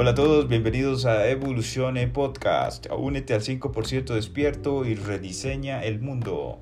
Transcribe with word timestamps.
Hola 0.00 0.10
a 0.12 0.14
todos, 0.14 0.46
bienvenidos 0.46 1.06
a 1.06 1.28
Evolucione 1.28 2.06
Podcast. 2.06 2.86
Únete 2.96 3.34
al 3.34 3.40
5% 3.40 4.14
despierto 4.14 4.84
y 4.84 4.94
rediseña 4.94 5.82
el 5.82 5.98
mundo. 5.98 6.60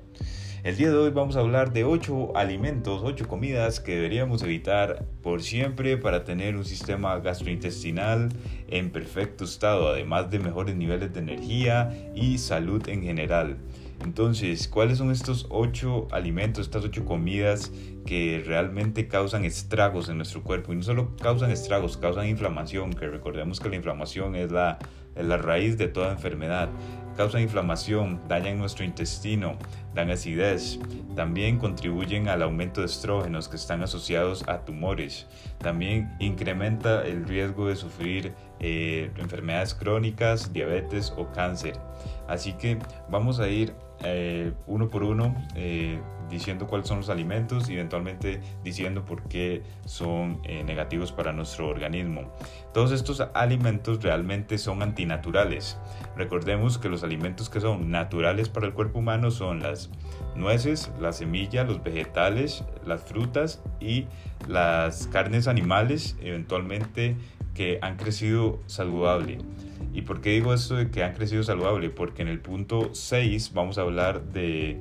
El 0.63 0.75
día 0.75 0.89
de 0.89 0.97
hoy 0.97 1.11
vamos 1.11 1.35
a 1.35 1.41
hablar 1.41 1.71
de 1.71 1.83
8 1.83 2.35
alimentos, 2.35 3.03
8 3.03 3.27
comidas 3.27 3.79
que 3.79 3.93
deberíamos 3.93 4.41
evitar 4.41 5.05
por 5.21 5.43
siempre 5.43 5.97
para 5.97 6.23
tener 6.23 6.55
un 6.55 6.65
sistema 6.65 7.19
gastrointestinal 7.19 8.29
en 8.69 8.89
perfecto 8.89 9.43
estado, 9.43 9.89
además 9.89 10.31
de 10.31 10.39
mejores 10.39 10.75
niveles 10.75 11.13
de 11.13 11.19
energía 11.19 11.95
y 12.15 12.39
salud 12.39 12.89
en 12.89 13.03
general. 13.03 13.57
Entonces, 14.03 14.67
¿cuáles 14.67 14.99
son 14.99 15.11
estos 15.11 15.47
ocho 15.49 16.07
alimentos, 16.11 16.65
estas 16.65 16.85
ocho 16.85 17.03
comidas 17.03 17.71
que 18.05 18.43
realmente 18.45 19.07
causan 19.07 19.43
estragos 19.43 20.07
en 20.09 20.17
nuestro 20.17 20.43
cuerpo? 20.43 20.71
Y 20.71 20.77
no 20.77 20.83
solo 20.83 21.15
causan 21.17 21.51
estragos, 21.51 21.97
causan 21.97 22.27
inflamación, 22.27 22.93
que 22.93 23.07
recordemos 23.07 23.59
que 23.59 23.69
la 23.69 23.75
inflamación 23.75 24.35
es 24.35 24.51
la, 24.51 24.77
la 25.15 25.37
raíz 25.37 25.77
de 25.77 25.87
toda 25.87 26.11
enfermedad. 26.11 26.69
Causan 27.17 27.41
inflamación, 27.41 28.21
dañan 28.27 28.59
nuestro 28.59 28.85
intestino, 28.85 29.57
dan 29.95 30.11
acidez. 30.11 30.79
También 31.15 31.57
contribuyen 31.57 32.27
al 32.27 32.43
aumento 32.43 32.81
de 32.81 32.85
estrógenos 32.85 33.49
que 33.49 33.55
están 33.55 33.81
asociados 33.81 34.47
a 34.47 34.63
tumores. 34.63 35.25
También 35.57 36.15
incrementa 36.19 37.03
el 37.07 37.27
riesgo 37.27 37.69
de 37.69 37.75
sufrir 37.75 38.33
eh, 38.59 39.09
enfermedades 39.17 39.73
crónicas, 39.73 40.53
diabetes 40.53 41.11
o 41.17 41.31
cáncer. 41.31 41.79
Así 42.27 42.53
que 42.53 42.77
vamos 43.09 43.39
a 43.39 43.47
ir 43.47 43.73
eh, 44.03 44.53
uno 44.67 44.89
por 44.89 45.03
uno 45.03 45.35
eh, 45.55 45.99
diciendo 46.29 46.67
cuáles 46.67 46.87
son 46.87 46.97
los 46.97 47.09
alimentos 47.09 47.69
y 47.69 47.73
eventualmente 47.73 48.41
diciendo 48.63 49.05
por 49.05 49.23
qué 49.23 49.63
son 49.85 50.39
eh, 50.43 50.63
negativos 50.63 51.11
para 51.11 51.33
nuestro 51.33 51.67
organismo. 51.67 52.33
Todos 52.73 52.91
estos 52.91 53.21
alimentos 53.33 54.03
realmente 54.03 54.57
son 54.57 54.83
antinaturales. 54.83 55.77
Recordemos 56.15 56.77
que 56.77 56.89
los 56.89 57.03
alimentos 57.03 57.49
que 57.49 57.59
son 57.59 57.89
naturales 57.89 58.49
para 58.49 58.67
el 58.67 58.73
cuerpo 58.73 58.99
humano 58.99 59.31
son 59.31 59.61
las 59.61 59.89
nueces, 60.35 60.91
la 60.99 61.13
semilla, 61.13 61.63
los 61.63 61.81
vegetales, 61.81 62.63
las 62.85 63.01
frutas 63.01 63.63
y 63.79 64.05
las 64.47 65.07
carnes 65.07 65.47
animales, 65.47 66.15
eventualmente 66.21 67.15
que 67.57 67.79
han 67.81 67.97
crecido 67.97 68.59
saludable. 68.67 69.39
¿Y 69.91 70.03
por 70.03 70.21
qué 70.21 70.29
digo 70.29 70.53
esto 70.53 70.75
de 70.75 70.91
que 70.91 71.03
han 71.03 71.15
crecido 71.15 71.41
saludable? 71.41 71.89
Porque 71.89 72.21
en 72.21 72.27
el 72.27 72.39
punto 72.39 72.93
6 72.93 73.51
vamos 73.53 73.79
a 73.79 73.81
hablar 73.81 74.25
de 74.25 74.79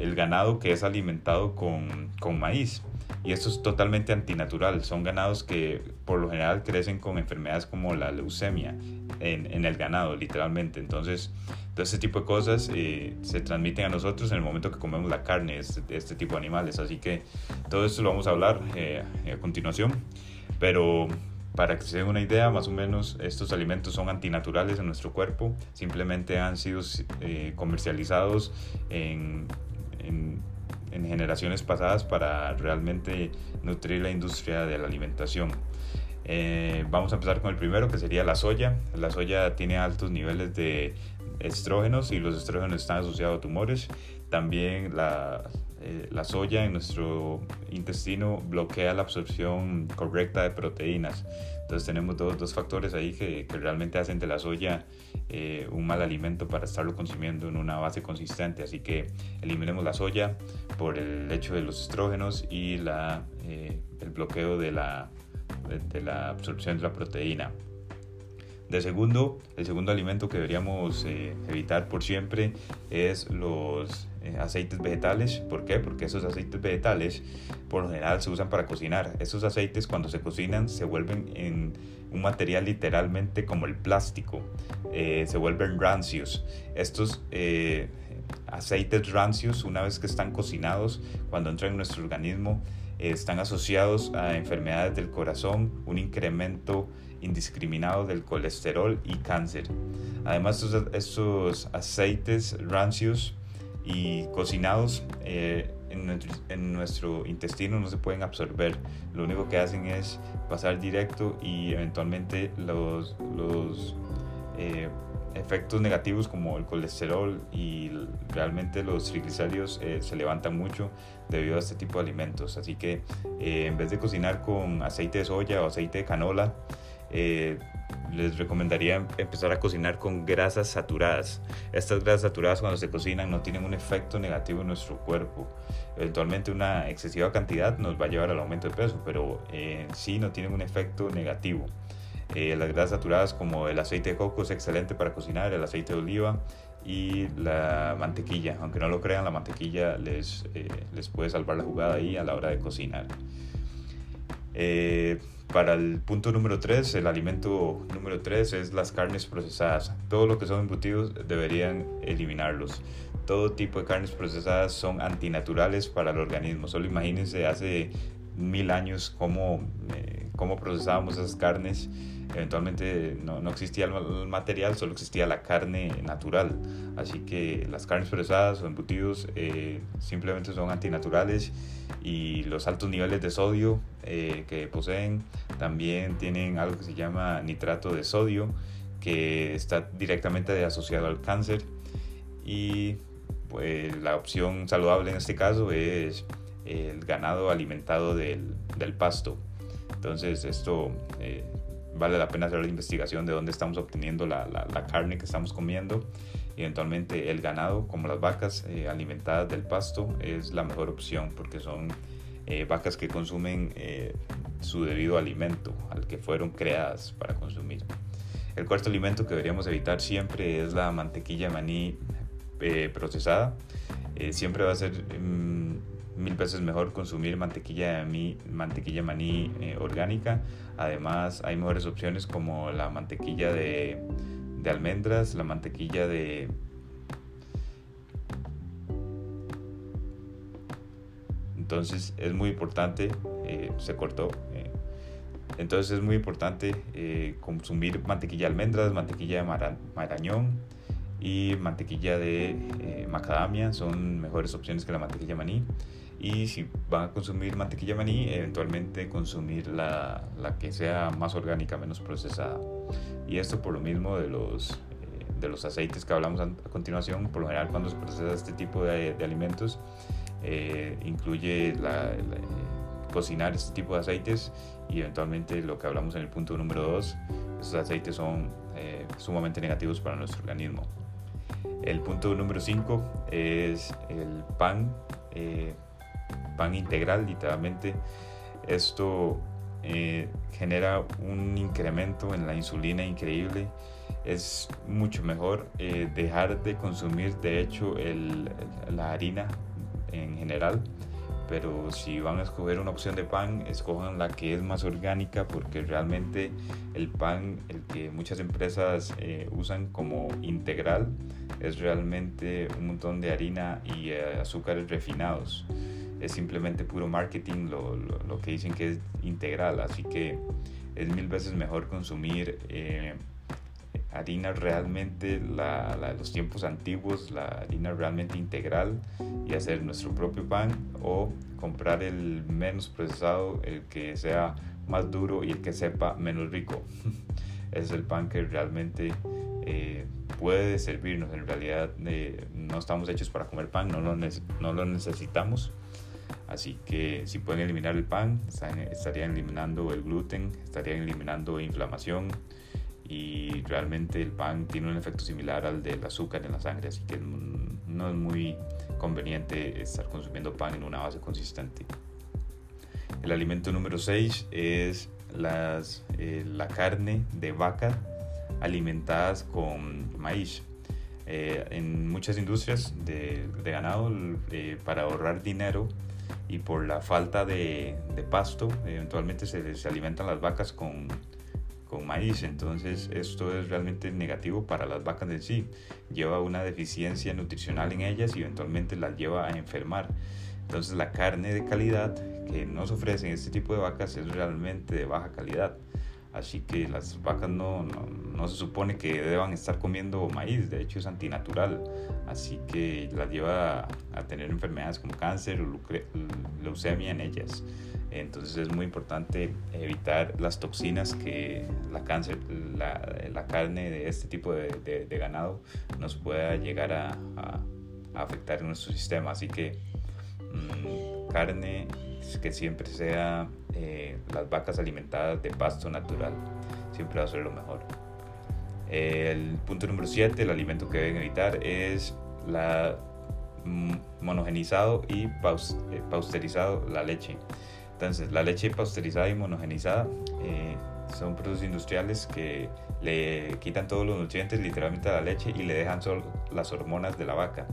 el 0.00 0.14
ganado 0.16 0.58
que 0.58 0.72
es 0.72 0.82
alimentado 0.82 1.54
con, 1.54 2.10
con 2.18 2.40
maíz. 2.40 2.82
Y 3.22 3.30
esto 3.30 3.48
es 3.48 3.62
totalmente 3.62 4.12
antinatural. 4.12 4.82
Son 4.82 5.04
ganados 5.04 5.44
que 5.44 5.80
por 6.04 6.18
lo 6.18 6.28
general 6.28 6.64
crecen 6.64 6.98
con 6.98 7.18
enfermedades 7.18 7.66
como 7.66 7.94
la 7.94 8.10
leucemia 8.10 8.76
en, 9.20 9.46
en 9.46 9.64
el 9.64 9.76
ganado, 9.76 10.16
literalmente. 10.16 10.80
Entonces, 10.80 11.32
todo 11.74 11.84
este 11.84 11.98
tipo 11.98 12.20
de 12.20 12.26
cosas 12.26 12.68
eh, 12.74 13.16
se 13.22 13.40
transmiten 13.40 13.84
a 13.84 13.88
nosotros 13.90 14.32
en 14.32 14.38
el 14.38 14.42
momento 14.42 14.72
que 14.72 14.78
comemos 14.78 15.08
la 15.08 15.22
carne 15.22 15.58
este, 15.58 15.96
este 15.96 16.16
tipo 16.16 16.32
de 16.34 16.38
animales. 16.38 16.80
Así 16.80 16.96
que 16.96 17.22
todo 17.70 17.86
esto 17.86 18.02
lo 18.02 18.10
vamos 18.10 18.26
a 18.26 18.30
hablar 18.30 18.60
eh, 18.74 19.04
a 19.32 19.36
continuación. 19.36 19.92
Pero 20.58 21.06
para 21.56 21.78
que 21.78 21.84
se 21.84 21.98
den 21.98 22.06
una 22.06 22.20
idea, 22.20 22.50
más 22.50 22.68
o 22.68 22.70
menos 22.70 23.16
estos 23.20 23.52
alimentos 23.52 23.94
son 23.94 24.08
antinaturales 24.08 24.78
en 24.78 24.86
nuestro 24.86 25.12
cuerpo, 25.12 25.56
simplemente 25.72 26.38
han 26.38 26.56
sido 26.56 26.82
eh, 27.20 27.54
comercializados 27.56 28.52
en, 28.90 29.48
en, 29.98 30.42
generaciones 30.92 31.62
pasadas 31.62 32.04
para 32.04 32.54
realmente 32.54 33.30
nutrir 33.62 34.02
la 34.02 34.10
industria 34.10 34.64
de 34.64 34.78
la 34.78 34.86
alimentación. 34.86 35.50
Eh, 36.24 36.84
vamos 36.90 37.12
a 37.12 37.16
empezar 37.16 37.42
con 37.42 37.50
el 37.50 37.56
primero, 37.56 37.88
que 37.88 37.98
sería 37.98 38.24
la 38.24 38.34
soya. 38.34 38.78
La 38.94 39.10
soya 39.10 39.54
tiene 39.56 39.76
altos 39.76 40.10
niveles 40.10 40.54
de 40.56 40.94
estrógenos 41.38 42.12
y 42.12 42.18
los 42.18 42.36
estrógenos 42.36 42.80
están 42.80 42.98
asociados 42.98 43.38
a 43.38 43.40
tumores. 43.40 43.88
También 44.30 44.96
la, 44.96 45.44
eh, 45.88 46.08
la 46.10 46.24
soya 46.24 46.64
en 46.64 46.72
nuestro 46.72 47.40
intestino 47.70 48.42
bloquea 48.48 48.92
la 48.92 49.02
absorción 49.02 49.86
correcta 49.94 50.42
de 50.42 50.50
proteínas. 50.50 51.24
Entonces 51.62 51.86
tenemos 51.86 52.16
dos, 52.16 52.36
dos 52.38 52.54
factores 52.54 52.92
ahí 52.92 53.12
que, 53.12 53.46
realmente 53.48 53.96
hacen 53.98 54.18
de 54.18 54.26
la 54.26 54.40
soya 54.40 54.84
eh, 55.28 55.68
un 55.70 55.86
mal 55.86 56.02
alimento 56.02 56.48
para 56.48 56.64
estarlo 56.64 56.96
consumiendo 56.96 57.48
en 57.48 57.56
una 57.56 57.76
base 57.76 58.02
consistente. 58.02 58.64
Así 58.64 58.80
que 58.80 59.06
eliminemos 59.42 59.84
la 59.84 59.92
soya 59.92 60.36
por 60.76 60.98
el 60.98 61.30
hecho 61.30 61.54
de 61.54 61.62
los 61.62 61.80
estrógenos 61.82 62.46
y 62.50 62.78
la, 62.78 63.24
eh, 63.44 63.78
el 64.00 64.10
bloqueo 64.10 64.58
de 64.58 64.72
la, 64.72 65.08
de 65.92 66.00
la 66.00 66.30
absorción 66.30 66.78
de 66.78 66.82
la 66.82 66.92
proteína. 66.92 67.52
De 68.68 68.80
segundo, 68.80 69.38
el 69.56 69.64
segundo 69.64 69.92
alimento 69.92 70.28
que 70.28 70.38
deberíamos 70.38 71.04
evitar 71.04 71.86
por 71.86 72.02
siempre 72.02 72.54
es 72.90 73.30
los 73.30 74.08
aceites 74.38 74.78
vegetales. 74.78 75.38
¿Por 75.38 75.64
qué? 75.64 75.78
Porque 75.78 76.06
esos 76.06 76.24
aceites 76.24 76.60
vegetales 76.60 77.22
por 77.68 77.84
lo 77.84 77.88
general 77.88 78.20
se 78.22 78.30
usan 78.30 78.48
para 78.48 78.66
cocinar. 78.66 79.14
Esos 79.18 79.44
aceites 79.44 79.86
cuando 79.86 80.08
se 80.08 80.20
cocinan 80.20 80.68
se 80.68 80.84
vuelven 80.84 81.30
en 81.34 81.74
un 82.10 82.22
material 82.22 82.64
literalmente 82.64 83.44
como 83.44 83.66
el 83.66 83.76
plástico. 83.76 84.40
Eh, 84.92 85.24
se 85.28 85.38
vuelven 85.38 85.80
rancios. 85.80 86.44
Estos 86.74 87.22
aceites 88.46 89.10
rancios 89.12 89.64
una 89.64 89.82
vez 89.82 89.98
que 89.98 90.06
están 90.06 90.32
cocinados, 90.32 91.00
cuando 91.30 91.50
entran 91.50 91.72
en 91.72 91.76
nuestro 91.76 92.02
organismo, 92.02 92.62
están 92.98 93.38
asociados 93.38 94.12
a 94.14 94.36
enfermedades 94.36 94.96
del 94.96 95.10
corazón, 95.10 95.82
un 95.84 95.98
incremento 95.98 96.88
indiscriminado 97.20 98.06
del 98.06 98.24
colesterol 98.24 99.00
y 99.04 99.16
cáncer. 99.16 99.64
Además, 100.24 100.64
estos, 100.92 101.68
aceites 101.72 102.56
rancios 102.60 103.34
y 103.86 104.26
cocinados 104.34 105.04
eh, 105.24 105.70
en, 105.88 106.72
nuestro, 106.72 107.24
intestino 107.24 107.80
no 107.80 107.86
se 107.86 107.96
pueden 107.96 108.22
absorber. 108.22 108.76
Lo 109.14 109.24
único 109.24 109.48
que 109.48 109.58
hacen 109.58 109.86
es 109.86 110.18
pasar 110.50 110.80
directo 110.80 111.38
y 111.40 111.72
eventualmente 111.72 112.50
los, 112.58 113.16
los 113.36 113.94
eh, 114.58 114.88
efectos 115.34 115.80
negativos 115.80 116.28
como 116.28 116.58
el 116.58 116.64
colesterol 116.64 117.40
y 117.52 117.92
realmente 118.28 118.82
los 118.82 119.10
triglicéridos 119.10 119.80
eh, 119.82 119.98
se 120.02 120.16
levantan 120.16 120.58
mucho 120.58 120.90
debido 121.28 121.56
a 121.56 121.60
este 121.60 121.76
tipo 121.76 121.98
de 121.98 122.04
alimentos. 122.04 122.58
Así 122.58 122.74
que 122.74 123.02
en 123.38 123.76
vez 123.76 123.90
de 123.90 123.98
cocinar 123.98 124.42
con 124.42 124.82
aceite 124.82 125.18
de 125.18 125.24
soya 125.24 125.62
o 125.62 125.66
aceite 125.66 125.98
de 125.98 126.04
canola, 126.04 126.54
eh, 127.10 127.58
les 128.12 128.38
recomendaría 128.38 129.06
empezar 129.18 129.52
a 129.52 129.60
cocinar 129.60 129.98
con 129.98 130.24
grasas 130.24 130.68
saturadas. 130.68 131.42
Estas 131.72 132.02
grasas 132.02 132.22
saturadas 132.22 132.60
cuando 132.60 132.76
se 132.76 132.90
cocinan 132.90 133.30
no 133.30 133.40
tienen 133.40 133.64
un 133.64 133.74
efecto 133.74 134.18
negativo 134.18 134.62
en 134.62 134.68
nuestro 134.68 134.98
cuerpo. 134.98 135.46
Eventualmente 135.96 136.50
una 136.50 136.88
excesiva 136.88 137.32
cantidad 137.32 137.78
nos 137.78 138.00
va 138.00 138.06
a 138.06 138.08
llevar 138.08 138.30
al 138.30 138.38
aumento 138.38 138.68
de 138.68 138.74
peso, 138.74 139.00
pero 139.04 139.42
en 139.52 139.94
sí 139.94 140.18
no 140.18 140.30
tienen 140.32 140.52
un 140.52 140.62
efecto 140.62 141.10
negativo. 141.10 141.66
Eh, 142.34 142.56
las 142.56 142.68
grasas 142.68 142.90
saturadas 142.90 143.34
como 143.34 143.68
el 143.68 143.78
aceite 143.78 144.10
de 144.10 144.16
coco 144.16 144.42
es 144.42 144.50
excelente 144.50 144.94
para 144.94 145.14
cocinar, 145.14 145.52
el 145.52 145.62
aceite 145.62 145.92
de 145.92 145.98
oliva 146.00 146.40
y 146.84 147.28
la 147.36 147.96
mantequilla. 147.98 148.56
Aunque 148.60 148.78
no 148.78 148.88
lo 148.88 149.00
crean, 149.00 149.24
la 149.24 149.30
mantequilla 149.30 149.96
les, 149.96 150.44
eh, 150.54 150.68
les 150.94 151.08
puede 151.08 151.30
salvar 151.30 151.56
la 151.56 151.64
jugada 151.64 151.94
ahí 151.94 152.16
a 152.16 152.24
la 152.24 152.34
hora 152.34 152.50
de 152.50 152.58
cocinar. 152.58 153.06
Eh, 154.54 155.18
para 155.52 155.74
el 155.74 156.00
punto 156.00 156.32
número 156.32 156.58
3, 156.58 156.94
el 156.96 157.06
alimento 157.06 157.86
número 157.94 158.20
3 158.20 158.52
es 158.54 158.72
las 158.74 158.92
carnes 158.92 159.26
procesadas. 159.26 159.92
Todo 160.08 160.26
lo 160.26 160.38
que 160.38 160.46
son 160.46 160.60
embutidos 160.60 161.12
deberían 161.26 161.86
eliminarlos. 162.02 162.82
Todo 163.26 163.52
tipo 163.52 163.80
de 163.80 163.84
carnes 163.84 164.10
procesadas 164.10 164.72
son 164.72 165.00
antinaturales 165.00 165.88
para 165.88 166.10
el 166.10 166.18
organismo. 166.18 166.68
Solo 166.68 166.86
imagínense 166.86 167.46
hace 167.46 167.90
mil 168.36 168.70
años 168.70 169.14
cómo, 169.18 169.60
eh, 169.94 170.28
cómo 170.36 170.56
procesábamos 170.56 171.14
esas 171.14 171.36
carnes 171.36 171.88
eventualmente 172.34 173.16
no, 173.22 173.40
no, 173.40 173.50
existía 173.50 173.86
el 173.86 174.28
material, 174.28 174.76
solo 174.76 174.92
existía 174.92 175.26
la 175.26 175.42
carne 175.42 175.92
natural. 176.02 176.58
Así 176.96 177.20
que 177.20 177.66
las 177.70 177.86
carnes 177.86 178.08
procesadas 178.08 178.62
o 178.62 178.66
embutidos 178.66 179.28
eh, 179.36 179.80
simplemente 180.00 180.52
son 180.52 180.70
antinaturales 180.70 181.52
y 182.02 182.42
los 182.44 182.66
altos 182.66 182.90
niveles 182.90 183.20
de 183.20 183.30
sodio 183.30 183.80
eh, 184.02 184.44
que 184.48 184.66
poseen 184.66 185.22
también 185.58 186.18
tienen 186.18 186.58
algo 186.58 186.78
que 186.78 186.84
se 186.84 186.94
llama 186.94 187.42
nitrato 187.42 187.94
de 187.94 188.04
sodio 188.04 188.48
que 189.00 189.54
está 189.54 189.88
directamente 189.98 190.64
asociado 190.64 191.06
al 191.06 191.20
cáncer 191.20 191.62
y 192.44 192.96
pues 193.48 193.96
la 194.02 194.16
opción 194.16 194.68
saludable 194.68 195.10
en 195.10 195.16
este 195.16 195.34
caso 195.34 195.70
es 195.70 196.24
el 196.66 197.00
ganado 197.04 197.50
alimentado 197.50 198.14
del, 198.14 198.54
del 198.76 198.92
pasto. 198.92 199.38
Entonces 199.94 200.44
esto 200.44 200.90
eh, 201.20 201.44
vale 201.94 202.18
la 202.18 202.28
pena 202.28 202.46
hacer 202.46 202.60
la 202.60 202.68
investigación 202.68 203.26
de 203.26 203.32
dónde 203.32 203.50
estamos 203.50 203.78
obteniendo 203.78 204.26
la, 204.26 204.46
la, 204.46 204.86
carne 204.86 205.18
que 205.18 205.24
estamos 205.24 205.52
comiendo. 205.52 206.04
Eventualmente 206.56 207.30
el 207.30 207.40
ganado, 207.40 207.86
como 207.86 208.08
las 208.08 208.20
vacas 208.20 208.64
eh, 208.68 208.88
alimentadas 208.88 209.48
del 209.48 209.62
pasto, 209.62 210.14
es 210.20 210.52
la 210.52 210.64
mejor 210.64 210.88
opción 210.88 211.30
porque 211.36 211.60
son 211.60 211.88
eh, 212.46 212.64
vacas 212.64 212.96
que 212.96 213.08
consumen 213.08 213.72
eh, 213.76 214.14
su 214.60 214.84
debido 214.84 215.18
alimento 215.18 215.72
al 215.90 216.06
que 216.06 216.18
fueron 216.18 216.50
creadas 216.50 217.12
para 217.18 217.34
consumir. 217.34 217.82
El 218.56 218.64
cuarto 218.64 218.88
alimento 218.88 219.24
que 219.24 219.30
deberíamos 219.30 219.66
evitar 219.66 220.00
siempre 220.00 220.64
es 220.64 220.72
la 220.72 220.90
mantequilla 220.90 221.50
maní 221.50 221.98
eh, 222.60 222.90
procesada. 222.92 223.54
Eh, 224.14 224.32
siempre 224.32 224.64
va 224.64 224.72
a 224.72 224.76
ser 224.76 224.92
mm, 225.20 225.76
mil 226.16 226.34
veces 226.34 226.60
mejor 226.60 226.92
consumir 226.92 227.36
mantequilla 227.36 227.98
de 227.98 228.04
maní, 228.04 228.38
mantequilla 228.50 229.02
maní 229.02 229.52
eh, 229.60 229.76
orgánica. 229.80 230.42
Además 230.76 231.42
hay 231.44 231.56
mejores 231.56 231.86
opciones 231.86 232.26
como 232.26 232.70
la 232.70 232.90
mantequilla 232.90 233.52
de, 233.52 233.98
de 234.62 234.70
almendras, 234.70 235.34
la 235.34 235.44
mantequilla 235.44 236.06
de 236.06 236.48
entonces 241.56 242.14
es 242.16 242.32
muy 242.32 242.50
importante 242.50 243.10
se 243.78 243.96
cortó 243.96 244.30
entonces 245.58 245.98
es 245.98 246.02
muy 246.02 246.16
importante 246.16 246.74
eh, 246.94 247.36
consumir 247.40 248.02
mantequilla 248.06 248.46
de 248.46 248.52
almendras, 248.52 248.92
mantequilla 248.92 249.42
de 249.42 249.70
marañón 249.94 250.60
y 251.20 251.56
mantequilla 251.60 252.18
de 252.18 252.50
eh, 252.80 253.06
macadamia. 253.10 253.72
Son 253.72 254.20
mejores 254.20 254.54
opciones 254.54 254.84
que 254.84 254.92
la 254.92 254.98
mantequilla 254.98 255.34
maní. 255.34 255.64
Y 256.18 256.46
si 256.46 256.68
van 256.88 257.04
a 257.04 257.10
consumir 257.10 257.56
mantequilla 257.56 257.94
maní, 257.94 258.32
eventualmente 258.32 259.08
consumir 259.08 259.66
la, 259.68 260.24
la 260.40 260.58
que 260.58 260.72
sea 260.72 261.10
más 261.10 261.34
orgánica, 261.34 261.76
menos 261.76 262.00
procesada. 262.00 262.58
Y 263.28 263.38
esto 263.38 263.60
por 263.60 263.74
lo 263.74 263.80
mismo 263.80 264.16
de 264.16 264.28
los, 264.28 264.72
eh, 264.72 265.26
de 265.40 265.48
los 265.48 265.64
aceites 265.64 266.04
que 266.04 266.12
hablamos 266.12 266.40
a, 266.40 266.48
continuación. 266.70 267.28
Por 267.28 267.42
lo 267.42 267.48
general 267.48 267.68
cuando 267.68 267.90
se 267.90 267.96
procesa 267.96 268.32
este 268.32 268.52
tipo 268.52 268.82
de, 268.82 269.14
de 269.14 269.24
alimentos, 269.24 269.78
incluye 271.04 271.74
la 271.80 272.12
cocinar 273.16 273.54
este 273.54 273.72
tipo 273.72 273.94
de 273.94 274.00
aceites 274.00 274.52
y 274.90 275.00
eventualmente 275.00 275.62
lo 275.62 275.78
que 275.78 275.86
hablamos 275.86 276.14
en 276.16 276.20
el 276.20 276.28
punto 276.28 276.56
número 276.58 276.82
2, 276.82 277.16
esos 277.60 277.74
aceites 277.74 278.14
son 278.14 278.50
eh, 278.76 279.06
sumamente 279.16 279.58
negativos 279.60 280.00
para 280.00 280.16
nuestro 280.16 280.40
organismo. 280.40 280.82
El 281.82 282.00
punto 282.00 282.34
número 282.34 282.60
5 282.60 283.02
es 283.30 283.94
el 284.08 284.44
pan, 284.58 284.92
eh, 285.34 285.74
pan 286.56 286.74
integral 286.74 287.26
literalmente. 287.26 287.94
Esto 288.66 289.38
eh, 289.82 290.28
genera 290.52 291.02
un 291.22 291.56
incremento 291.56 292.34
en 292.34 292.46
la 292.46 292.54
insulina 292.54 293.04
increíble. 293.04 293.68
Es 294.24 294.68
mucho 294.88 295.22
mejor 295.22 295.68
dejar 296.14 296.62
de 296.62 296.74
consumir 296.74 297.36
de 297.36 297.60
hecho 297.60 297.96
el, 297.96 298.50
la 298.90 299.12
harina 299.12 299.46
en 300.10 300.36
general 300.36 300.82
pero 301.48 301.90
si 301.92 302.20
van 302.20 302.38
a 302.38 302.42
escoger 302.42 302.78
una 302.80 302.90
opción 302.90 303.14
de 303.14 303.24
pan, 303.24 303.64
escojan 303.66 304.18
la 304.18 304.28
que 304.28 304.54
es 304.54 304.62
más 304.62 304.84
orgánica 304.84 305.46
porque 305.46 305.82
realmente 305.82 306.50
el 306.94 307.08
pan, 307.08 307.60
el 307.68 307.82
que 307.82 308.10
muchas 308.10 308.40
empresas 308.40 309.14
eh, 309.18 309.48
usan 309.52 309.86
como 309.88 310.28
integral, 310.42 311.08
es 311.60 311.78
realmente 311.78 312.68
un 312.78 312.88
montón 312.88 313.20
de 313.20 313.32
harina 313.32 313.80
y 313.84 314.10
eh, 314.10 314.40
azúcares 314.40 314.88
refinados. 314.88 315.64
Es 316.20 316.32
simplemente 316.32 316.84
puro 316.84 317.06
marketing 317.06 317.68
lo, 317.68 317.94
lo, 317.96 318.40
que 318.40 318.52
dicen 318.52 318.72
que 318.72 318.92
es 318.92 318.98
integral, 319.22 319.80
así 319.80 320.02
que 320.02 320.38
es 320.94 321.14
mil 321.14 321.28
veces 321.28 321.54
mejor 321.54 321.88
consumir 321.88 322.58
eh, 322.68 323.14
harina 324.12 324.52
realmente, 324.52 325.40
la, 325.40 325.96
de 325.96 326.18
los 326.18 326.32
tiempos 326.32 326.64
antiguos, 326.64 327.30
la 327.30 327.44
harina 327.44 327.92
realmente 327.92 328.38
integral 328.38 329.00
y 329.46 329.54
hacer 329.54 329.82
nuestro 329.82 330.14
propio 330.14 330.48
pan 330.48 330.70
o 331.02 331.32
comprar 331.60 332.02
el 332.02 332.44
menos 332.48 332.88
procesado, 332.88 333.60
el 333.64 333.82
que 333.82 334.16
sea 334.16 334.54
más 334.88 335.10
duro 335.10 335.44
y 335.44 335.50
el 335.50 335.62
que 335.62 335.72
sepa 335.72 336.14
menos 336.14 336.50
rico. 336.50 336.82
es 337.72 337.90
el 337.90 338.02
pan 338.02 338.28
que 338.28 338.42
realmente 338.42 339.12
eh, 339.66 340.06
puede 340.38 340.78
servirnos. 340.78 341.32
En 341.32 341.46
realidad 341.46 341.90
eh, 342.04 342.46
no 342.54 342.78
estamos 342.78 343.08
hechos 343.08 343.30
para 343.30 343.46
comer 343.46 343.68
pan, 343.68 343.88
no 343.88 344.00
lo, 344.00 344.16
no 344.16 344.72
lo 344.72 344.84
necesitamos. 344.84 345.72
Así 346.48 346.78
que 346.84 347.22
si 347.26 347.38
pueden 347.38 347.62
eliminar 347.62 347.96
el 347.96 348.04
pan, 348.04 348.40
estarían 348.90 349.32
eliminando 349.32 349.92
el 349.92 350.02
gluten, 350.02 350.52
estarían 350.64 351.02
eliminando 351.02 351.60
inflamación, 351.60 352.28
y 353.08 353.62
realmente 353.62 354.20
el 354.20 354.32
pan 354.32 354.66
tiene 354.66 354.90
un 354.90 354.96
efecto 354.96 355.24
similar 355.24 355.64
al 355.64 355.82
del 355.82 356.04
azúcar 356.04 356.44
en 356.44 356.52
la 356.52 356.60
sangre, 356.60 356.88
así 356.88 357.02
que 357.06 357.18
no 357.18 358.08
es 358.08 358.14
muy 358.14 358.56
conveniente 358.98 359.80
estar 359.80 360.06
consumiendo 360.08 360.56
pan 360.56 360.74
en 360.74 360.82
una 360.82 360.98
base 360.98 361.20
consistente. 361.20 361.86
El 363.22 363.32
alimento 363.32 363.72
número 363.72 363.98
6 363.98 364.46
es 364.50 365.08
las, 365.36 366.04
eh, 366.18 366.44
la 366.46 366.68
carne 366.68 367.22
de 367.32 367.52
vaca 367.52 367.98
alimentadas 368.60 369.44
con 369.44 370.18
maíz. 370.18 370.62
Eh, 371.26 371.66
en 371.70 372.08
muchas 372.08 372.38
industrias 372.38 372.94
de, 373.04 373.48
ganado, 373.64 374.12
eh, 374.52 374.78
para 374.84 375.02
ahorrar 375.02 375.42
dinero 375.42 375.88
y 376.48 376.58
por 376.58 376.86
la 376.86 377.00
falta 377.00 377.44
de, 377.44 377.96
de 378.14 378.22
pasto, 378.22 378.68
eventualmente 378.86 379.46
se, 379.46 379.74
se 379.74 379.88
alimentan 379.88 380.26
las 380.26 380.40
vacas 380.40 380.72
con 380.72 381.08
con 381.88 382.06
maíz. 382.06 382.42
Entonces 382.42 383.10
esto 383.12 383.56
es 383.58 383.68
realmente 383.68 384.10
negativo 384.10 384.66
para 384.66 384.86
las 384.86 385.02
vacas 385.02 385.30
en 385.30 385.42
sí. 385.42 385.68
Lleva 386.12 386.40
una 386.40 386.62
deficiencia 386.62 387.34
nutricional 387.34 387.92
en 387.92 388.02
ellas 388.02 388.36
y 388.36 388.40
eventualmente 388.40 388.96
las 388.96 389.16
lleva 389.16 389.46
a 389.46 389.50
enfermar. 389.50 390.08
Entonces 390.62 390.94
la 390.94 391.12
carne 391.12 391.54
de 391.54 391.64
calidad 391.64 392.14
que 392.46 392.66
nos 392.66 392.90
ofrecen 392.90 393.30
este 393.32 393.50
tipo 393.50 393.74
de 393.74 393.80
vacas 393.80 394.16
es 394.16 394.28
realmente 394.28 394.94
de 394.94 395.04
baja 395.06 395.32
calidad. 395.32 395.76
Así 396.36 396.60
que 396.60 396.86
las 396.86 397.22
vacas 397.22 397.48
no, 397.48 397.82
no, 397.82 398.46
se 398.46 398.56
supone 398.56 398.98
que 398.98 399.22
deban 399.22 399.54
estar 399.54 399.78
comiendo 399.78 400.28
maíz, 400.28 400.68
de 400.68 400.82
hecho 400.82 400.98
es 400.98 401.06
antinatural. 401.06 401.82
Así 402.28 402.60
que 402.70 403.08
las 403.14 403.30
lleva 403.30 403.88
a, 404.12 404.22
tener 404.28 404.50
enfermedades 404.50 404.98
como 404.98 405.14
cáncer 405.14 405.62
o 405.62 405.80
leucemia 406.62 407.12
en 407.12 407.22
ellas. 407.22 407.64
Entonces 408.10 408.58
es 408.58 408.70
muy 408.70 408.84
importante 408.84 409.54
evitar 409.72 410.38
las 410.38 410.60
toxinas 410.60 411.14
que 411.14 411.66
la, 411.90 412.04
cáncer, 412.04 412.38
la, 412.76 413.46
carne 413.46 413.90
de 413.90 414.06
este 414.06 414.28
tipo 414.28 414.52
de, 414.52 414.68
de, 415.08 415.18
ganado 415.18 415.62
nos 415.98 416.16
pueda 416.16 416.56
llegar 416.56 416.92
a, 416.92 417.16
a, 417.36 417.60
afectar 418.14 418.60
en 418.60 418.66
nuestro 418.66 418.92
sistema. 418.92 419.30
Así 419.30 419.48
que 419.48 419.78
mmm, 420.52 421.32
carne 421.32 421.88
que 422.42 422.52
siempre 422.52 422.88
sea 422.88 423.48
eh, 423.74 424.18
las 424.32 424.48
vacas 424.48 424.78
alimentadas 424.78 425.42
de 425.42 425.50
pasto 425.50 425.90
natural. 425.90 426.32
Siempre 426.92 427.20
va 427.20 427.24
a 427.24 427.28
ser 427.28 427.42
lo 427.42 427.52
mejor. 427.52 427.80
El 428.90 429.56
punto 429.66 429.86
número 429.86 430.06
7, 430.06 430.42
el 430.42 430.50
alimento 430.50 430.88
que 430.88 430.98
deben 430.98 431.16
evitar 431.16 431.64
es 431.64 432.14
la 432.46 432.96
mm, 433.64 433.94
monogenizado 434.20 435.02
y 435.08 435.24
eh, 435.24 435.30
pausterizado 436.10 436.86
la 436.88 437.02
leche. 437.02 437.36
Entonces, 437.92 438.30
la 438.30 438.42
leche 438.42 438.70
pasteurizada 438.70 439.28
y 439.28 439.34
monogenizada 439.34 440.06
eh, 440.42 440.76
son 441.16 441.34
productos 441.34 441.64
industriales 441.64 442.26
que 442.26 442.68
le 443.00 443.56
quitan 443.60 443.88
todos 443.88 444.06
los 444.06 444.18
nutrientes 444.18 444.60
literalmente 444.60 445.08
a 445.08 445.12
la 445.12 445.20
leche 445.22 445.52
y 445.54 445.62
le 445.62 445.74
dejan 445.74 446.02
solo 446.02 446.22
las 446.52 446.72
hormonas 446.72 447.16
de 447.18 447.24
la 447.24 447.34
vaca. 447.34 447.66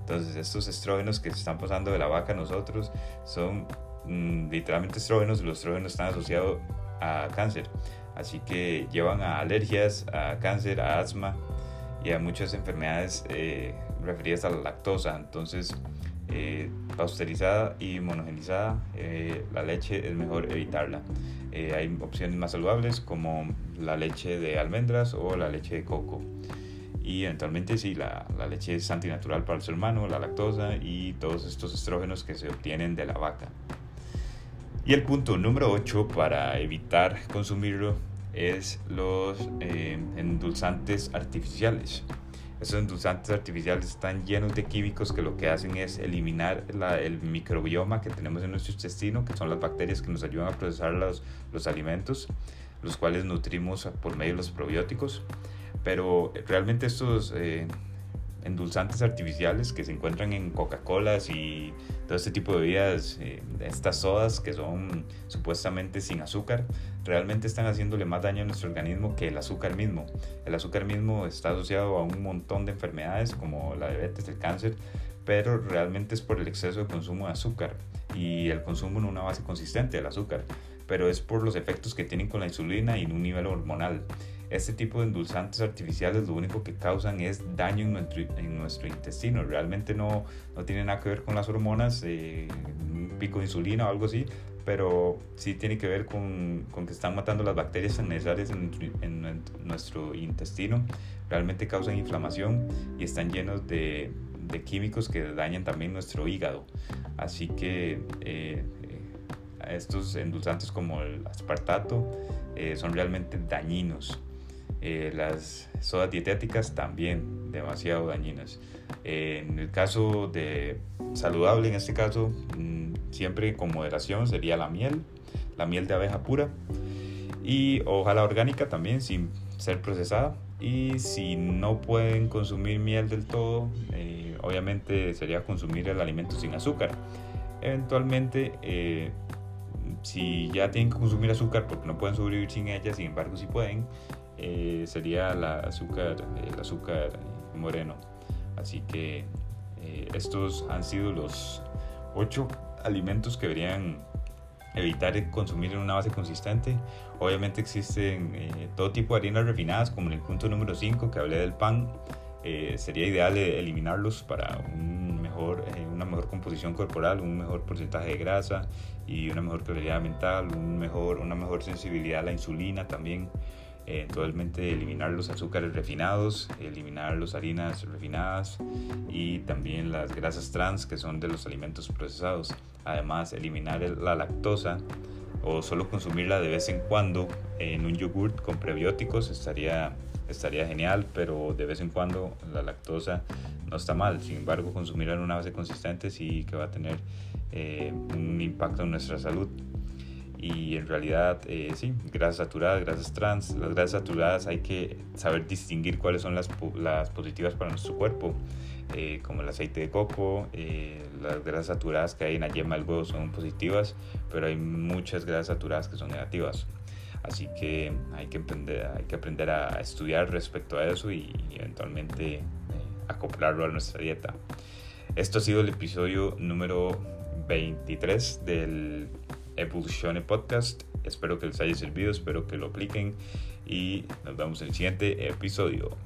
Entonces, 0.00 0.36
estos 0.36 0.68
estrógenos 0.68 1.20
que 1.20 1.30
se 1.30 1.38
están 1.38 1.58
pasando 1.58 1.90
de 1.90 1.98
la 1.98 2.06
vaca 2.06 2.32
a 2.32 2.36
nosotros 2.36 2.92
son 3.24 3.66
mm, 4.06 4.50
literalmente 4.50 4.98
estrógenos 4.98 5.42
los 5.42 5.58
estrógenos 5.58 5.92
están 5.92 6.08
asociados 6.08 6.58
a 7.00 7.28
cáncer. 7.34 7.68
Así 8.14 8.40
que 8.40 8.86
llevan 8.90 9.20
a 9.20 9.40
alergias, 9.40 10.06
a 10.12 10.38
cáncer, 10.38 10.80
a 10.80 10.98
asma 11.00 11.36
y 12.02 12.12
a 12.12 12.18
muchas 12.18 12.54
enfermedades 12.54 13.24
eh, 13.28 13.74
referidas 14.02 14.44
a 14.44 14.50
la 14.50 14.58
lactosa. 14.58 15.16
Entonces, 15.16 15.74
eh, 16.28 16.68
pasteurizada 16.96 17.76
y 17.78 18.00
monogenizada, 18.00 18.82
eh, 18.96 19.44
la 19.52 19.62
leche 19.62 20.08
es 20.08 20.14
mejor 20.14 20.50
evitarla. 20.50 21.02
Eh, 21.52 21.72
hay 21.74 21.96
opciones 22.00 22.36
más 22.36 22.52
saludables 22.52 23.00
como 23.00 23.48
la 23.78 23.96
leche 23.96 24.38
de 24.40 24.58
almendras 24.58 25.14
o 25.14 25.36
la 25.36 25.48
leche 25.48 25.76
de 25.76 25.84
coco. 25.84 26.20
Y 27.02 27.24
eventualmente 27.24 27.78
sí, 27.78 27.94
la, 27.94 28.26
la, 28.36 28.48
leche 28.48 28.74
es 28.74 28.90
antinatural 28.90 29.44
para 29.44 29.56
el 29.56 29.62
ser 29.62 29.74
humano, 29.74 30.08
la 30.08 30.18
lactosa 30.18 30.74
y 30.76 31.12
todos 31.14 31.46
estos 31.46 31.72
estrógenos 31.72 32.24
que 32.24 32.34
se 32.34 32.48
obtienen 32.48 32.96
de 32.96 33.06
la 33.06 33.14
vaca. 33.14 33.46
Y 34.86 34.94
el 34.94 35.02
punto 35.02 35.36
número 35.36 35.72
8 35.72 36.06
para 36.06 36.60
evitar 36.60 37.18
consumirlo 37.32 37.96
es 38.32 38.78
los 38.88 39.36
endulzantes 39.60 41.10
artificiales. 41.12 42.04
Esos 42.60 42.78
endulzantes 42.78 43.30
artificiales 43.30 43.86
están 43.86 44.24
llenos 44.24 44.54
de 44.54 44.62
químicos 44.62 45.12
que 45.12 45.22
lo 45.22 45.36
que 45.36 45.50
hacen 45.50 45.76
es 45.76 45.98
eliminar 45.98 46.62
el 47.02 47.20
microbioma 47.20 48.00
que 48.00 48.10
tenemos 48.10 48.44
en 48.44 48.52
nuestro 48.52 48.74
intestino, 48.74 49.24
que 49.24 49.36
son 49.36 49.50
las 49.50 49.58
bacterias 49.58 50.02
que 50.02 50.08
nos 50.12 50.22
ayudan 50.22 50.54
a 50.54 50.56
procesar 50.56 50.92
los, 50.92 51.24
los 51.52 51.66
alimentos, 51.66 52.28
los 52.84 52.96
cuales 52.96 53.24
nutrimos 53.24 53.86
por 54.00 54.16
medio 54.16 54.34
de 54.34 54.36
los 54.36 54.52
probióticos. 54.52 55.24
Pero 55.82 56.32
realmente 56.46 56.86
estos 56.86 57.34
eh, 57.34 57.66
endulzantes 58.46 59.02
artificiales 59.02 59.72
que 59.72 59.84
se 59.84 59.92
encuentran 59.92 60.32
en 60.32 60.50
Coca-Colas 60.50 61.28
y 61.28 61.72
todo 62.06 62.16
este 62.16 62.30
tipo 62.30 62.52
de 62.52 62.60
bebidas, 62.60 63.18
eh, 63.20 63.42
estas 63.60 63.96
sodas 63.96 64.40
que 64.40 64.52
son 64.52 65.04
supuestamente 65.26 66.00
sin 66.00 66.20
azúcar, 66.20 66.64
realmente 67.04 67.46
están 67.46 67.66
haciéndole 67.66 68.04
más 68.04 68.22
daño 68.22 68.42
a 68.42 68.46
nuestro 68.46 68.68
organismo 68.68 69.16
que 69.16 69.28
el 69.28 69.36
azúcar 69.36 69.76
mismo. 69.76 70.06
El 70.44 70.54
azúcar 70.54 70.84
mismo 70.84 71.26
está 71.26 71.50
asociado 71.50 71.96
a 71.96 72.02
un 72.02 72.22
montón 72.22 72.64
de 72.64 72.72
enfermedades 72.72 73.34
como 73.34 73.74
la 73.74 73.88
diabetes, 73.88 74.28
el 74.28 74.38
cáncer, 74.38 74.76
pero 75.24 75.58
realmente 75.58 76.14
es 76.14 76.22
por 76.22 76.40
el 76.40 76.46
exceso 76.46 76.80
de 76.80 76.86
consumo 76.86 77.26
de 77.26 77.32
azúcar 77.32 77.74
y 78.14 78.48
el 78.50 78.62
consumo 78.62 79.00
en 79.00 79.06
una 79.06 79.22
base 79.22 79.42
consistente 79.42 79.96
del 79.96 80.06
azúcar, 80.06 80.44
pero 80.86 81.10
es 81.10 81.20
por 81.20 81.42
los 81.42 81.56
efectos 81.56 81.94
que 81.94 82.04
tienen 82.04 82.28
con 82.28 82.40
la 82.40 82.46
insulina 82.46 82.96
y 82.96 83.02
en 83.02 83.12
un 83.12 83.22
nivel 83.22 83.46
hormonal. 83.46 84.02
Este 84.48 84.72
tipo 84.72 85.00
de 85.00 85.06
endulzantes 85.06 85.60
artificiales 85.60 86.28
lo 86.28 86.34
único 86.34 86.62
que 86.62 86.74
causan 86.74 87.20
es 87.20 87.42
daño 87.56 87.84
en 87.84 87.92
nuestro, 87.92 88.22
en 88.36 88.58
nuestro 88.58 88.86
intestino. 88.86 89.42
Realmente 89.42 89.94
no, 89.94 90.24
no 90.54 90.64
tiene 90.64 90.84
nada 90.84 91.00
que 91.00 91.08
ver 91.08 91.22
con 91.22 91.34
las 91.34 91.48
hormonas, 91.48 92.02
eh, 92.04 92.48
un 92.92 93.16
pico 93.18 93.38
de 93.38 93.46
insulina 93.46 93.86
o 93.86 93.90
algo 93.90 94.06
así, 94.06 94.24
pero 94.64 95.18
sí 95.36 95.54
tiene 95.54 95.78
que 95.78 95.88
ver 95.88 96.06
con, 96.06 96.66
con 96.70 96.86
que 96.86 96.92
están 96.92 97.14
matando 97.14 97.42
las 97.42 97.54
bacterias 97.54 97.98
necesarias 98.00 98.50
en, 98.50 98.70
en, 99.00 99.42
nuestro 99.64 100.14
intestino. 100.14 100.84
Realmente 101.28 101.66
causan 101.66 101.96
inflamación 101.96 102.68
y 102.98 103.04
están 103.04 103.30
llenos 103.30 103.66
de, 103.66 104.12
de 104.48 104.62
químicos 104.62 105.08
que 105.08 105.22
dañan 105.22 105.64
también 105.64 105.92
nuestro 105.92 106.28
hígado. 106.28 106.64
Así 107.16 107.48
que 107.48 108.00
eh, 108.20 108.64
estos 109.68 110.14
endulzantes 110.16 110.70
como 110.70 111.02
el 111.02 111.26
aspartato 111.26 112.10
eh, 112.54 112.76
son 112.76 112.92
realmente 112.92 113.38
dañinos. 113.48 114.20
Eh, 114.88 115.10
las 115.12 115.68
sodas 115.80 116.12
dietéticas 116.12 116.76
también 116.76 117.50
demasiado 117.50 118.06
dañinas. 118.06 118.60
en 119.02 119.58
el 119.58 119.72
caso 119.72 120.28
de 120.32 120.78
saludable, 121.14 121.68
en 121.68 121.74
este 121.74 121.92
caso, 121.92 122.30
mm, 122.56 122.94
siempre 123.10 123.56
con 123.56 123.72
moderación 123.72 124.28
sería 124.28 124.56
la 124.56 124.68
miel, 124.68 125.02
la 125.56 125.66
miel 125.66 125.88
de 125.88 125.94
abeja 125.94 126.22
pura 126.22 126.50
y 127.42 127.82
ojalá 127.84 128.22
orgánica 128.22 128.68
también 128.68 129.00
sin 129.00 129.30
ser 129.58 129.80
procesada. 129.80 130.36
Y 130.60 131.00
si 131.00 131.34
no 131.34 131.80
pueden 131.80 132.28
consumir 132.28 132.78
miel 132.78 133.08
del 133.08 133.26
todo, 133.26 133.68
eh, 133.92 134.38
obviamente 134.40 135.14
sería 135.14 135.42
consumir 135.42 135.88
el 135.88 136.00
alimento 136.00 136.36
sin 136.38 136.54
azúcar. 136.54 136.90
Eventualmente 137.60 138.52
eh, 138.62 139.10
si 140.06 140.48
ya 140.52 140.70
tienen 140.70 140.92
que 140.92 141.00
consumir 141.00 141.32
azúcar 141.32 141.66
porque 141.66 141.84
no 141.84 141.98
pueden 141.98 142.14
sobrevivir 142.14 142.48
sin 142.48 142.68
ella, 142.68 142.94
sin 142.94 143.06
embargo 143.06 143.36
si 143.36 143.46
pueden, 143.46 143.84
eh, 144.38 144.84
sería 144.86 145.34
la 145.34 145.58
azúcar, 145.58 146.16
el 146.46 146.60
azúcar 146.60 147.18
moreno. 147.56 147.96
Así 148.56 148.82
que 148.82 149.24
eh, 149.82 150.08
estos 150.14 150.64
han 150.70 150.84
sido 150.84 151.10
los 151.10 151.60
ocho 152.14 152.46
alimentos 152.84 153.36
que 153.36 153.48
deberían 153.48 153.98
evitar 154.76 155.28
consumir 155.30 155.72
en 155.72 155.78
una 155.78 155.94
base 155.94 156.10
consistente. 156.10 156.76
Obviamente 157.18 157.60
existen 157.60 158.32
eh, 158.36 158.68
todo 158.76 158.92
tipo 158.92 159.14
de 159.14 159.22
harinas 159.22 159.44
refinadas, 159.44 159.90
como 159.90 160.06
en 160.06 160.12
el 160.12 160.20
punto 160.20 160.48
número 160.48 160.76
5 160.76 161.10
que 161.10 161.18
hablé 161.18 161.38
del 161.38 161.52
pan. 161.52 161.90
sería 162.76 163.06
ideal 163.08 163.36
eliminarlos 163.36 164.22
para 164.22 164.64
un 164.72 164.95
mejor, 165.36 165.64
una 165.92 166.04
mejor 166.04 166.28
composición 166.28 166.72
corporal, 166.72 167.20
un 167.20 167.36
mejor 167.36 167.62
porcentaje 167.62 168.08
de 168.08 168.16
grasa 168.16 168.62
y 169.06 169.28
una 169.30 169.42
mejor 169.42 169.62
claridad 169.62 170.00
mental, 170.00 170.48
un 170.56 170.78
mejor, 170.78 171.18
una 171.18 171.34
mejor 171.34 171.62
sensibilidad 171.62 172.20
a 172.20 172.22
la 172.24 172.32
insulina 172.32 172.88
también 172.88 173.28
totalmente 174.08 174.72
eliminar 174.72 175.12
los 175.12 175.30
azúcares 175.30 175.72
refinados, 175.72 176.48
eliminar 176.58 177.16
las 177.18 177.36
harinas 177.36 177.84
refinadas 177.84 178.58
y 179.08 179.38
también 179.40 179.92
las 179.92 180.12
grasas 180.12 180.50
trans 180.50 180.86
que 180.86 180.96
son 180.96 181.20
de 181.20 181.28
los 181.28 181.46
alimentos 181.46 181.86
procesados. 181.88 182.52
Además, 182.84 183.32
eliminar 183.32 183.82
la 183.82 184.16
lactosa 184.16 184.78
o 185.44 185.62
solo 185.62 185.88
consumirla 185.88 186.40
de 186.40 186.48
vez 186.48 186.68
en 186.68 186.80
cuando 186.88 187.28
en 187.60 187.86
un 187.86 187.94
yogurt 187.94 188.40
con 188.42 188.56
prebióticos 188.56 189.30
estaría, 189.30 189.94
estaría 190.28 190.66
genial, 190.66 191.06
pero 191.12 191.54
de 191.56 191.66
vez 191.66 191.80
en 191.80 191.90
cuando 191.90 192.36
la 192.52 192.62
lactosa 192.62 193.22
no 193.68 193.76
está 193.76 193.94
mal. 193.94 194.20
Sin 194.20 194.36
embargo, 194.36 194.72
consumirla 194.72 195.14
en 195.14 195.20
una 195.20 195.36
base 195.36 195.52
consistente 195.52 196.10
sí 196.10 196.44
que 196.44 196.56
va 196.56 196.64
a 196.64 196.70
tener 196.70 196.96
eh, 197.52 197.92
un 197.92 198.40
impacto 198.40 198.82
en 198.82 198.90
nuestra 198.90 199.18
salud 199.18 199.48
y 200.38 200.76
en 200.76 200.86
realidad 200.86 201.40
eh, 201.46 201.72
sí, 201.74 201.92
grasas 202.12 202.36
saturadas, 202.36 202.84
grasas 202.84 203.12
trans. 203.12 203.56
Las 203.56 203.74
grasas 203.74 204.02
saturadas 204.02 204.46
hay 204.46 204.58
que 204.58 204.98
saber 205.14 205.46
distinguir 205.46 205.98
cuáles 205.98 206.22
son 206.22 206.34
las, 206.34 206.48
las 206.76 207.10
positivas 207.10 207.54
para 207.54 207.70
nuestro 207.70 207.94
cuerpo, 207.94 208.34
eh, 208.94 209.20
como 209.22 209.42
el 209.42 209.48
aceite 209.48 209.80
de 209.80 209.90
coco, 209.90 210.46
eh, 210.52 211.02
las 211.22 211.42
grasas 211.44 211.66
saturadas 211.66 212.14
que 212.14 212.24
hay 212.24 212.34
en 212.36 212.42
la 212.42 212.48
yema 212.48 212.76
del 212.76 212.84
huevo 212.84 213.04
son 213.04 213.32
positivas, 213.32 213.94
pero 214.30 214.46
hay 214.46 214.56
muchas 214.56 215.24
grasas 215.24 215.48
saturadas 215.48 215.88
que 215.88 215.96
son 215.96 216.08
negativas. 216.08 216.66
Así 217.26 217.48
que 217.58 217.92
hay 218.14 218.26
que 218.26 218.38
aprender, 218.38 218.86
hay 218.96 219.04
que 219.04 219.16
aprender 219.16 219.50
a 219.50 219.80
estudiar 219.80 220.30
respecto 220.30 220.78
a 220.78 220.86
eso 220.86 221.10
y, 221.10 221.32
eventualmente 221.50 222.40
acoplarlo 223.08 223.64
a 223.64 223.68
nuestra 223.68 224.00
dieta. 224.00 224.34
Esto 225.16 225.38
ha 225.38 225.40
sido 225.40 225.60
el 225.60 225.68
episodio 225.68 226.36
número 226.38 226.98
23 227.48 228.44
del 228.44 229.08
Evolucione 229.56 230.20
Podcast. 230.20 230.82
Espero 231.04 231.38
que 231.38 231.46
les 231.46 231.60
haya 231.60 231.74
servido, 231.74 232.10
espero 232.10 232.46
que 232.46 232.56
lo 232.56 232.66
apliquen 232.66 233.14
y 233.66 234.04
nos 234.24 234.36
vemos 234.36 234.60
en 234.62 234.68
el 234.68 234.74
siguiente 234.74 235.28
episodio. 235.28 235.96